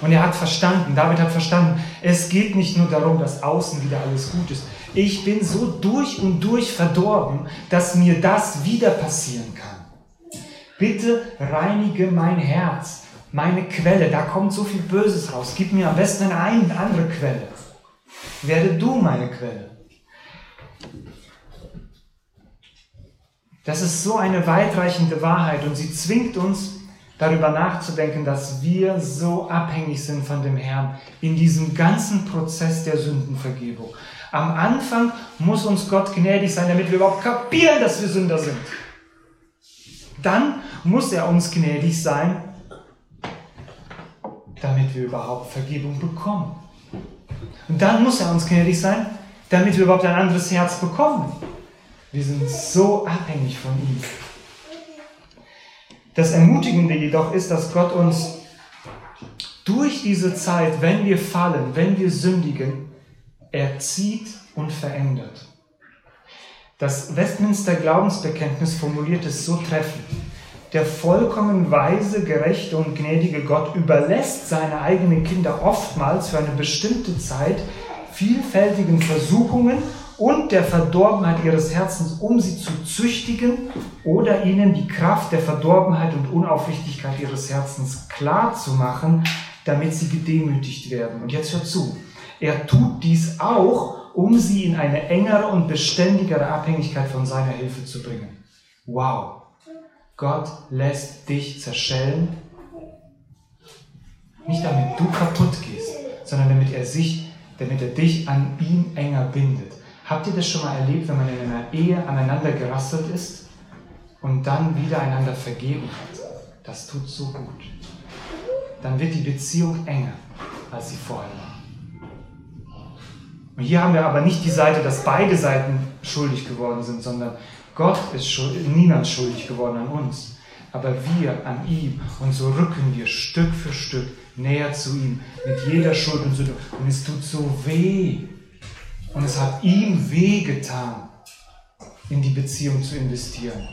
[0.00, 3.98] Und er hat verstanden, David hat verstanden, es geht nicht nur darum, dass außen wieder
[4.00, 4.64] alles gut ist.
[4.94, 10.40] Ich bin so durch und durch verdorben, dass mir das wieder passieren kann.
[10.78, 14.10] Bitte reinige mein Herz, meine Quelle.
[14.10, 15.54] Da kommt so viel Böses raus.
[15.56, 17.51] Gib mir am besten eine andere Quelle.
[18.42, 19.70] Werde du meine Quelle.
[23.64, 26.82] Das ist so eine weitreichende Wahrheit und sie zwingt uns,
[27.22, 32.98] darüber nachzudenken, dass wir so abhängig sind von dem Herrn in diesem ganzen Prozess der
[32.98, 33.94] Sündenvergebung.
[34.32, 38.56] Am Anfang muss uns Gott gnädig sein, damit wir überhaupt kapieren, dass wir Sünder sind.
[40.20, 42.42] Dann muss er uns gnädig sein,
[44.60, 46.61] damit wir überhaupt Vergebung bekommen.
[47.68, 49.06] Und dann muss er uns gnädig sein,
[49.48, 51.32] damit wir überhaupt ein anderes Herz bekommen.
[52.10, 54.02] Wir sind so abhängig von ihm.
[56.14, 58.38] Das Ermutigende jedoch ist, dass Gott uns
[59.64, 62.90] durch diese Zeit, wenn wir fallen, wenn wir sündigen,
[63.50, 65.46] erzieht und verändert.
[66.78, 70.04] Das Westminster Glaubensbekenntnis formuliert es so treffend.
[70.72, 77.18] Der vollkommen weise, gerechte und gnädige Gott überlässt seine eigenen Kinder oftmals für eine bestimmte
[77.18, 77.58] Zeit
[78.12, 79.82] vielfältigen Versuchungen
[80.16, 83.70] und der Verdorbenheit ihres Herzens, um sie zu züchtigen
[84.04, 89.24] oder ihnen die Kraft der Verdorbenheit und Unaufrichtigkeit ihres Herzens klar zu machen,
[89.66, 91.22] damit sie gedemütigt werden.
[91.22, 91.98] Und jetzt hört zu.
[92.40, 97.84] Er tut dies auch, um sie in eine engere und beständigere Abhängigkeit von seiner Hilfe
[97.84, 98.42] zu bringen.
[98.86, 99.41] Wow.
[100.22, 102.28] Gott lässt dich zerschellen,
[104.46, 109.24] nicht damit du kaputt gehst, sondern damit er sich, damit er dich an ihm enger
[109.24, 109.72] bindet.
[110.06, 113.48] Habt ihr das schon mal erlebt, wenn man in einer Ehe aneinander gerasselt ist
[114.20, 116.20] und dann wieder einander vergeben hat?
[116.62, 117.64] Das tut so gut.
[118.80, 120.12] Dann wird die Beziehung enger,
[120.70, 121.52] als sie vorher war.
[123.56, 127.32] Und hier haben wir aber nicht die Seite, dass beide Seiten schuldig geworden sind, sondern
[127.74, 128.38] Gott ist
[128.74, 130.36] niemand schuldig geworden an uns,
[130.72, 132.00] aber wir an ihm.
[132.20, 136.52] Und so rücken wir Stück für Stück näher zu ihm mit jeder Schuld und Sünde.
[136.78, 138.20] Und es tut so weh,
[139.14, 141.08] und es hat ihm wehgetan,
[142.08, 143.68] in die Beziehung zu investieren,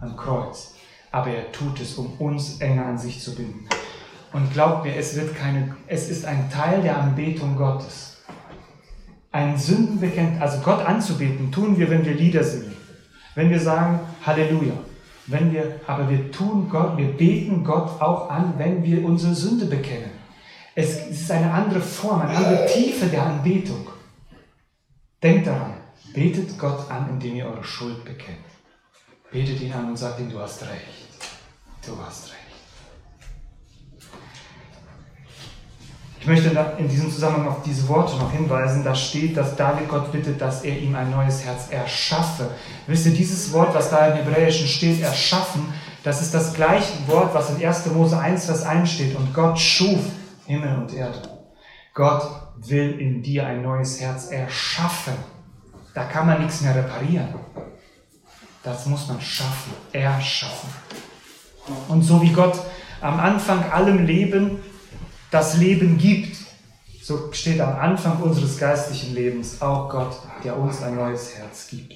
[0.00, 0.74] am Kreuz.
[1.10, 3.66] Aber er tut es, um uns enger an sich zu binden.
[4.32, 8.22] Und glaubt mir, es, wird keine, es ist ein Teil der Anbetung Gottes.
[9.32, 12.73] Ein Sündenbekenntnis, also Gott anzubeten, tun wir, wenn wir Lieder singen.
[13.34, 14.74] Wenn wir sagen Halleluja.
[15.26, 19.64] Wenn wir, aber wir tun Gott, wir beten Gott auch an, wenn wir unsere Sünde
[19.64, 20.10] bekennen.
[20.74, 23.86] Es ist eine andere Form, eine andere Tiefe der Anbetung.
[25.22, 25.74] Denkt daran,
[26.14, 28.38] Betet Gott an, indem ihr eure Schuld bekennt.
[29.32, 31.08] Betet ihn an und sagt ihm, du hast recht.
[31.84, 32.43] Du hast recht.
[36.24, 38.82] Ich möchte in diesem Zusammenhang auf diese Worte noch hinweisen.
[38.82, 42.48] Da steht, dass David Gott bittet, dass er ihm ein neues Herz erschaffe.
[42.86, 45.66] Wisst ihr, dieses Wort, was da im Hebräischen steht, erschaffen,
[46.02, 47.92] das ist das gleiche Wort, was in 1.
[47.92, 49.14] Mose 1, Vers 1 steht.
[49.14, 50.00] Und Gott schuf
[50.46, 51.20] Himmel und Erde.
[51.92, 52.22] Gott
[52.56, 55.12] will in dir ein neues Herz erschaffen.
[55.92, 57.34] Da kann man nichts mehr reparieren.
[58.62, 60.70] Das muss man schaffen, erschaffen.
[61.88, 62.58] Und so wie Gott
[63.02, 64.60] am Anfang allem Leben
[65.34, 66.36] das Leben gibt,
[67.02, 71.92] so steht am Anfang unseres geistlichen Lebens auch Gott, der uns ein neues Herz gibt.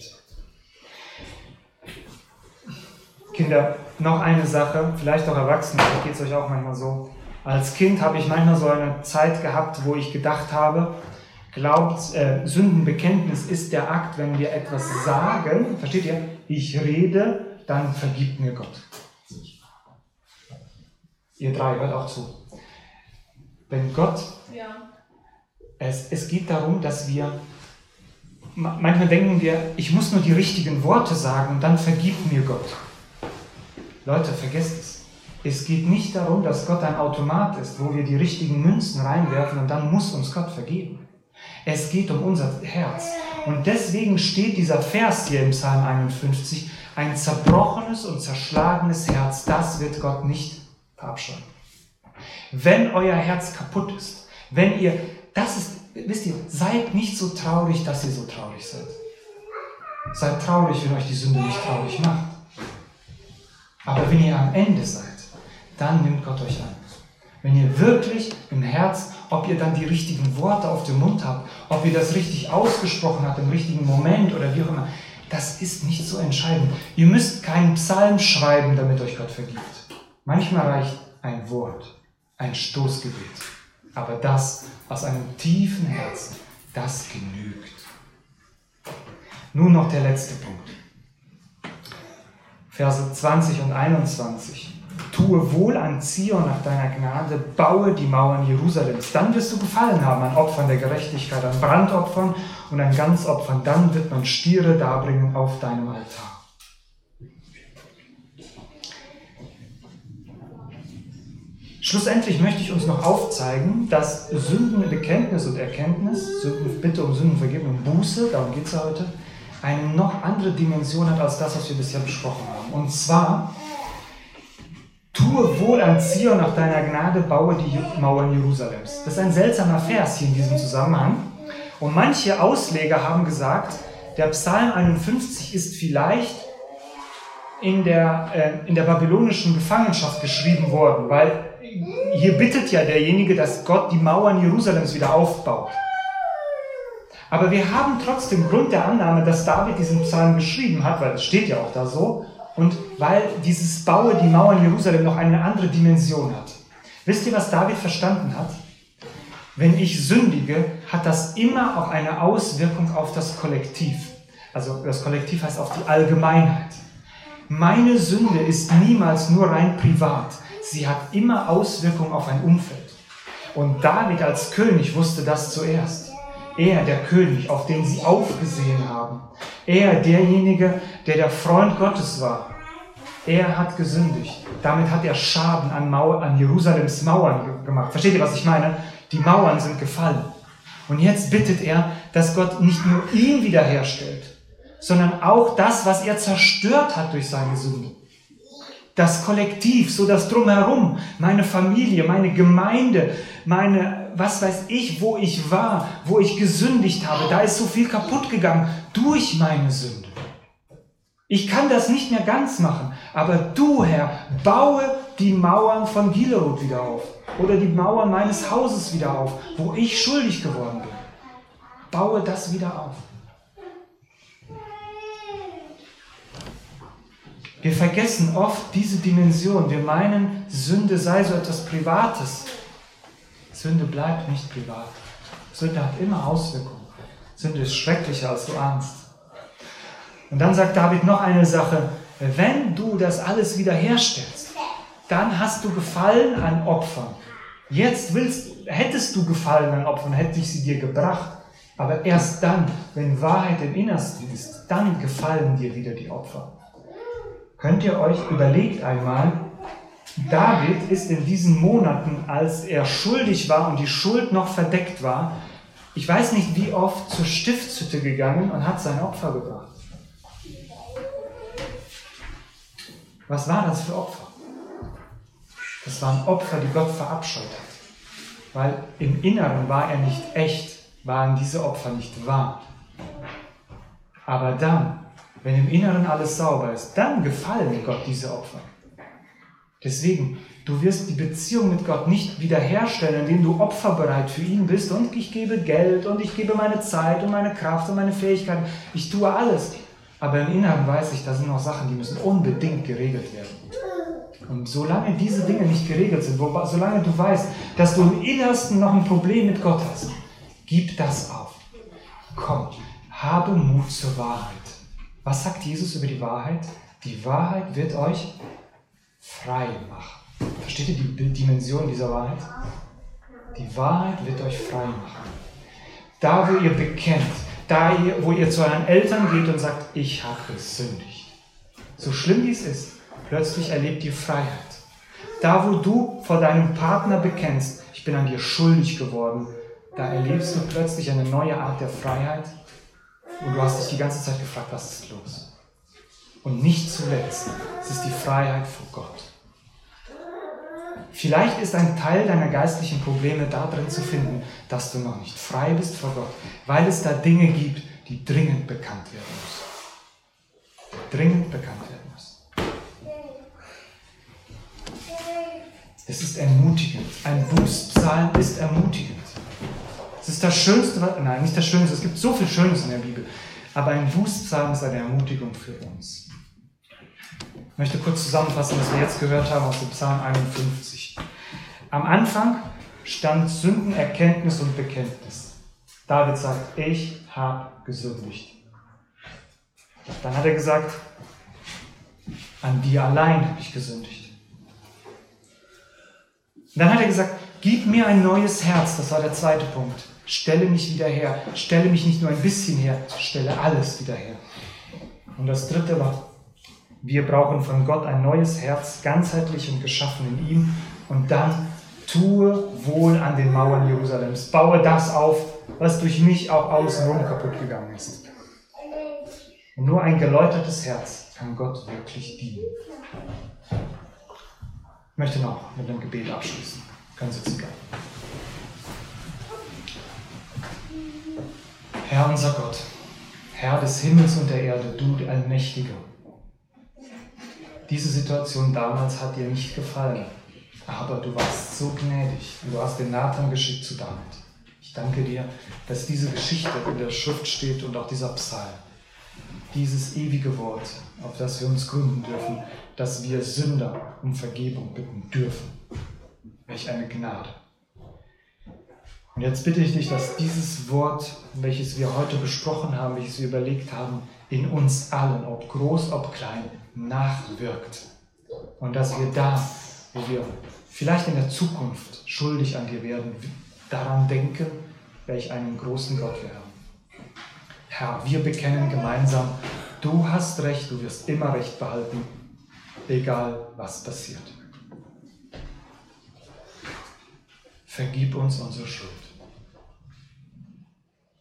[3.32, 7.10] Kinder, noch eine Sache, vielleicht auch Erwachsene, vielleicht geht es euch auch manchmal so.
[7.44, 10.96] Als Kind habe ich manchmal so eine Zeit gehabt, wo ich gedacht habe,
[11.52, 16.28] glaubt, äh, Sündenbekenntnis ist der Akt, wenn wir etwas sagen, versteht ihr?
[16.48, 18.82] Ich rede, dann vergibt mir Gott.
[21.36, 22.47] Ihr drei, hört auch zu.
[23.70, 24.20] Wenn Gott,
[24.54, 24.88] ja.
[25.78, 27.32] es, es geht darum, dass wir,
[28.54, 32.76] manchmal denken wir, ich muss nur die richtigen Worte sagen und dann vergibt mir Gott.
[34.06, 34.98] Leute, vergesst es.
[35.44, 39.58] Es geht nicht darum, dass Gott ein Automat ist, wo wir die richtigen Münzen reinwerfen
[39.58, 41.06] und dann muss uns Gott vergeben.
[41.64, 43.10] Es geht um unser Herz.
[43.46, 49.78] Und deswegen steht dieser Vers hier im Psalm 51, ein zerbrochenes und zerschlagenes Herz, das
[49.78, 50.62] wird Gott nicht
[50.96, 51.42] verabscheuen.
[52.52, 54.98] Wenn euer Herz kaputt ist, wenn ihr,
[55.34, 58.86] das ist, wisst ihr, seid nicht so traurig, dass ihr so traurig seid.
[60.14, 62.24] Seid traurig, wenn euch die Sünde nicht traurig macht.
[63.84, 65.04] Aber wenn ihr am Ende seid,
[65.76, 66.74] dann nimmt Gott euch an.
[67.42, 71.48] Wenn ihr wirklich im Herz, ob ihr dann die richtigen Worte auf dem Mund habt,
[71.68, 74.88] ob ihr das richtig ausgesprochen habt im richtigen Moment oder wie auch immer,
[75.30, 76.70] das ist nicht so entscheidend.
[76.96, 79.60] Ihr müsst keinen Psalm schreiben, damit euch Gott vergibt.
[80.24, 81.97] Manchmal reicht ein Wort,
[82.38, 83.14] ein Stoßgebet.
[83.94, 86.36] Aber das aus einem tiefen Herzen,
[86.72, 87.74] das genügt.
[89.52, 90.70] Nun noch der letzte Punkt.
[92.70, 94.74] Verse 20 und 21.
[95.10, 99.10] Tue wohl an Zion nach deiner Gnade, baue die Mauern Jerusalems.
[99.10, 102.36] Dann wirst du gefallen haben an Opfern der Gerechtigkeit, an Brandopfern
[102.70, 103.64] und an Ganzopfern.
[103.64, 106.37] Dann wird man Stiere darbringen auf deinem Altar.
[111.88, 116.28] Schlussendlich möchte ich uns noch aufzeigen, dass Sündenbekenntnis und Erkenntnis,
[116.82, 119.06] Bitte um Sündenvergebung und Buße, darum geht es ja heute,
[119.62, 122.74] eine noch andere Dimension hat als das, was wir bisher besprochen haben.
[122.74, 123.54] Und zwar,
[125.14, 129.04] tue wohl an Zion nach deiner Gnade, baue die Mauern Jerusalems.
[129.06, 131.16] Das ist ein seltsamer Vers hier in diesem Zusammenhang.
[131.80, 133.78] Und manche Ausleger haben gesagt,
[134.18, 136.36] der Psalm 51 ist vielleicht
[137.62, 141.47] in der, äh, in der babylonischen Gefangenschaft geschrieben worden, weil
[142.14, 145.70] hier bittet ja derjenige, dass Gott die Mauern Jerusalems wieder aufbaut.
[147.30, 151.24] Aber wir haben trotzdem Grund der Annahme, dass David diesen Psalm geschrieben hat, weil es
[151.24, 152.24] steht ja auch da so,
[152.56, 156.50] und weil dieses Baue die Mauern Jerusalem noch eine andere Dimension hat.
[157.04, 158.50] Wisst ihr, was David verstanden hat?
[159.56, 163.96] Wenn ich sündige, hat das immer auch eine Auswirkung auf das Kollektiv.
[164.52, 166.72] Also das Kollektiv heißt auf die Allgemeinheit.
[167.48, 170.34] Meine Sünde ist niemals nur rein privat.
[170.70, 172.92] Sie hat immer Auswirkungen auf ein Umfeld.
[173.54, 176.12] Und David als König wusste das zuerst.
[176.58, 179.20] Er, der König, auf den sie aufgesehen haben.
[179.64, 182.50] Er, derjenige, der der Freund Gottes war.
[183.26, 184.44] Er hat gesündigt.
[184.62, 187.92] Damit hat er Schaden an, Mauer, an Jerusalems Mauern gemacht.
[187.92, 188.76] Versteht ihr, was ich meine?
[189.12, 190.24] Die Mauern sind gefallen.
[190.88, 194.24] Und jetzt bittet er, dass Gott nicht nur ihn wiederherstellt,
[194.80, 197.90] sondern auch das, was er zerstört hat durch seine Sünde.
[198.98, 205.48] Das Kollektiv, so das Drumherum, meine Familie, meine Gemeinde, meine was weiß ich, wo ich
[205.50, 207.30] war, wo ich gesündigt habe.
[207.30, 210.08] Da ist so viel kaputt gegangen durch meine Sünde.
[211.28, 214.10] Ich kann das nicht mehr ganz machen, aber du, Herr,
[214.42, 214.82] baue
[215.20, 217.02] die Mauern von Gilead wieder auf
[217.38, 220.90] oder die Mauern meines Hauses wieder auf, wo ich schuldig geworden bin.
[221.92, 222.96] Baue das wieder auf.
[227.60, 229.68] Wir vergessen oft diese Dimension.
[229.68, 232.44] Wir meinen, Sünde sei so etwas Privates.
[233.52, 234.88] Sünde bleibt nicht privat.
[235.52, 236.86] Sünde hat immer Auswirkungen.
[237.34, 238.94] Sünde ist schrecklicher, als du ahnst.
[240.30, 241.88] Und dann sagt David noch eine Sache.
[242.20, 244.50] Wenn du das alles wiederherstellst,
[245.08, 247.14] dann hast du Gefallen an Opfern.
[247.70, 251.38] Jetzt willst, hättest du Gefallen an Opfern, hätte ich sie dir gebracht.
[251.76, 256.57] Aber erst dann, wenn Wahrheit im Innersten ist, dann gefallen dir wieder die Opfer.
[257.58, 259.32] Könnt ihr euch überlegt einmal,
[260.30, 265.32] David ist in diesen Monaten, als er schuldig war und die Schuld noch verdeckt war,
[265.94, 269.66] ich weiß nicht wie oft zur Stiftshütte gegangen und hat sein Opfer gebracht.
[273.26, 274.28] Was war das für Opfer?
[275.84, 278.54] Das waren Opfer, die Gott verabscheut hat.
[278.54, 282.62] Weil im Inneren war er nicht echt, waren diese Opfer nicht wahr.
[284.24, 285.00] Aber dann,
[285.42, 288.60] wenn im Inneren alles sauber ist, dann gefallen Gott diese Opfer.
[289.82, 294.90] Deswegen, du wirst die Beziehung mit Gott nicht wiederherstellen, indem du opferbereit für ihn bist
[294.90, 298.64] und ich gebe Geld und ich gebe meine Zeit und meine Kraft und meine Fähigkeiten.
[298.92, 299.74] Ich tue alles.
[300.20, 303.68] Aber im Inneren weiß ich, da sind noch Sachen, die müssen unbedingt geregelt werden.
[304.48, 308.94] Und solange diese Dinge nicht geregelt sind, solange du weißt, dass du im Innersten noch
[308.94, 310.10] ein Problem mit Gott hast,
[310.66, 311.54] gib das auf.
[312.34, 312.68] Komm,
[313.10, 314.57] habe Mut zur Wahrheit.
[315.28, 316.66] Was sagt Jesus über die Wahrheit?
[317.04, 318.32] Die Wahrheit wird euch
[319.20, 320.22] frei machen.
[320.62, 322.38] Versteht ihr die Dimension dieser Wahrheit?
[323.58, 325.28] Die Wahrheit wird euch frei machen.
[326.18, 327.26] Da, wo ihr bekennt,
[327.68, 331.26] da, wo ihr zu euren Eltern geht und sagt, ich habe gesündigt.
[331.98, 332.92] So schlimm wie es ist,
[333.28, 334.48] plötzlich erlebt ihr Freiheit.
[335.42, 339.46] Da, wo du vor deinem Partner bekennst, ich bin an dir schuldig geworden,
[339.94, 342.44] da erlebst du plötzlich eine neue Art der Freiheit
[343.40, 345.52] und du hast dich die ganze Zeit gefragt, was ist los?
[346.42, 347.48] Und nicht zuletzt,
[347.80, 349.22] es ist die Freiheit vor Gott.
[351.12, 355.70] Vielleicht ist ein Teil deiner geistlichen Probleme darin zu finden, dass du noch nicht frei
[355.74, 356.30] bist vor Gott,
[356.66, 361.10] weil es da Dinge gibt, die dringend bekannt werden müssen.
[361.10, 362.36] Dringend bekannt werden müssen.
[366.06, 367.06] Es ist ermutigend.
[367.24, 369.27] Ein Bußpsalm ist ermutigend.
[370.28, 372.98] Es ist das Schönste, nein, nicht das Schönste, es gibt so viel Schönes in der
[372.98, 373.24] Bibel,
[373.72, 376.28] aber ein Bußpsalm ist eine Ermutigung für uns.
[377.54, 381.16] Ich möchte kurz zusammenfassen, was wir jetzt gehört haben aus dem Psalm 51.
[381.90, 382.62] Am Anfang
[383.04, 385.54] stand Sündenerkenntnis und Bekenntnis.
[386.06, 388.54] David sagt, ich habe gesündigt.
[390.22, 390.92] Dann hat er gesagt,
[392.60, 394.30] an dir allein habe ich gesündigt.
[396.74, 397.30] dann hat er gesagt,
[397.62, 398.98] gib mir ein neues Herz.
[398.98, 400.07] Das war der zweite Punkt.
[400.28, 401.40] Stelle mich wieder her.
[401.54, 404.36] Stelle mich nicht nur ein bisschen her, stelle alles wieder her.
[405.38, 406.28] Und das dritte war,
[407.00, 410.74] wir brauchen von Gott ein neues Herz, ganzheitlich und geschaffen in ihm.
[411.08, 411.68] Und dann
[412.06, 414.50] tue wohl an den Mauern Jerusalems.
[414.50, 415.38] Baue das auf,
[415.78, 418.26] was durch mich auch außenrum kaputt gegangen ist.
[419.76, 422.66] Und nur ein geläutertes Herz kann Gott wirklich dienen.
[423.70, 426.82] Ich möchte noch mit einem Gebet abschließen.
[427.18, 428.17] Sie sitzen bleiben.
[432.10, 432.78] Herr unser Gott,
[433.52, 435.92] Herr des Himmels und der Erde, du der Allmächtige.
[437.90, 440.24] Diese Situation damals hat dir nicht gefallen,
[440.86, 444.16] aber du warst so gnädig und du hast den Nathan geschickt zu David.
[444.80, 445.44] Ich danke dir,
[445.86, 448.72] dass diese Geschichte in der Schrift steht und auch dieser Psalm.
[449.74, 450.88] Dieses ewige Wort,
[451.22, 452.62] auf das wir uns gründen dürfen,
[452.96, 455.68] dass wir Sünder um Vergebung bitten dürfen.
[456.66, 457.50] Welch eine Gnade.
[459.38, 463.46] Und jetzt bitte ich dich, dass dieses Wort, welches wir heute besprochen haben, welches wir
[463.46, 464.20] überlegt haben,
[464.50, 466.64] in uns allen, ob groß, ob klein,
[466.96, 468.06] nachwirkt.
[468.80, 469.64] Und dass wir da,
[470.12, 470.44] wo wir
[470.90, 473.30] vielleicht in der Zukunft schuldig an dir werden,
[473.88, 474.66] daran denken,
[475.26, 476.72] welch einen großen Gott wir haben.
[477.90, 479.50] Herr, wir bekennen gemeinsam,
[480.00, 482.24] du hast recht, du wirst immer recht behalten,
[483.08, 484.42] egal was passiert.
[487.86, 489.27] Vergib uns unsere Schuld.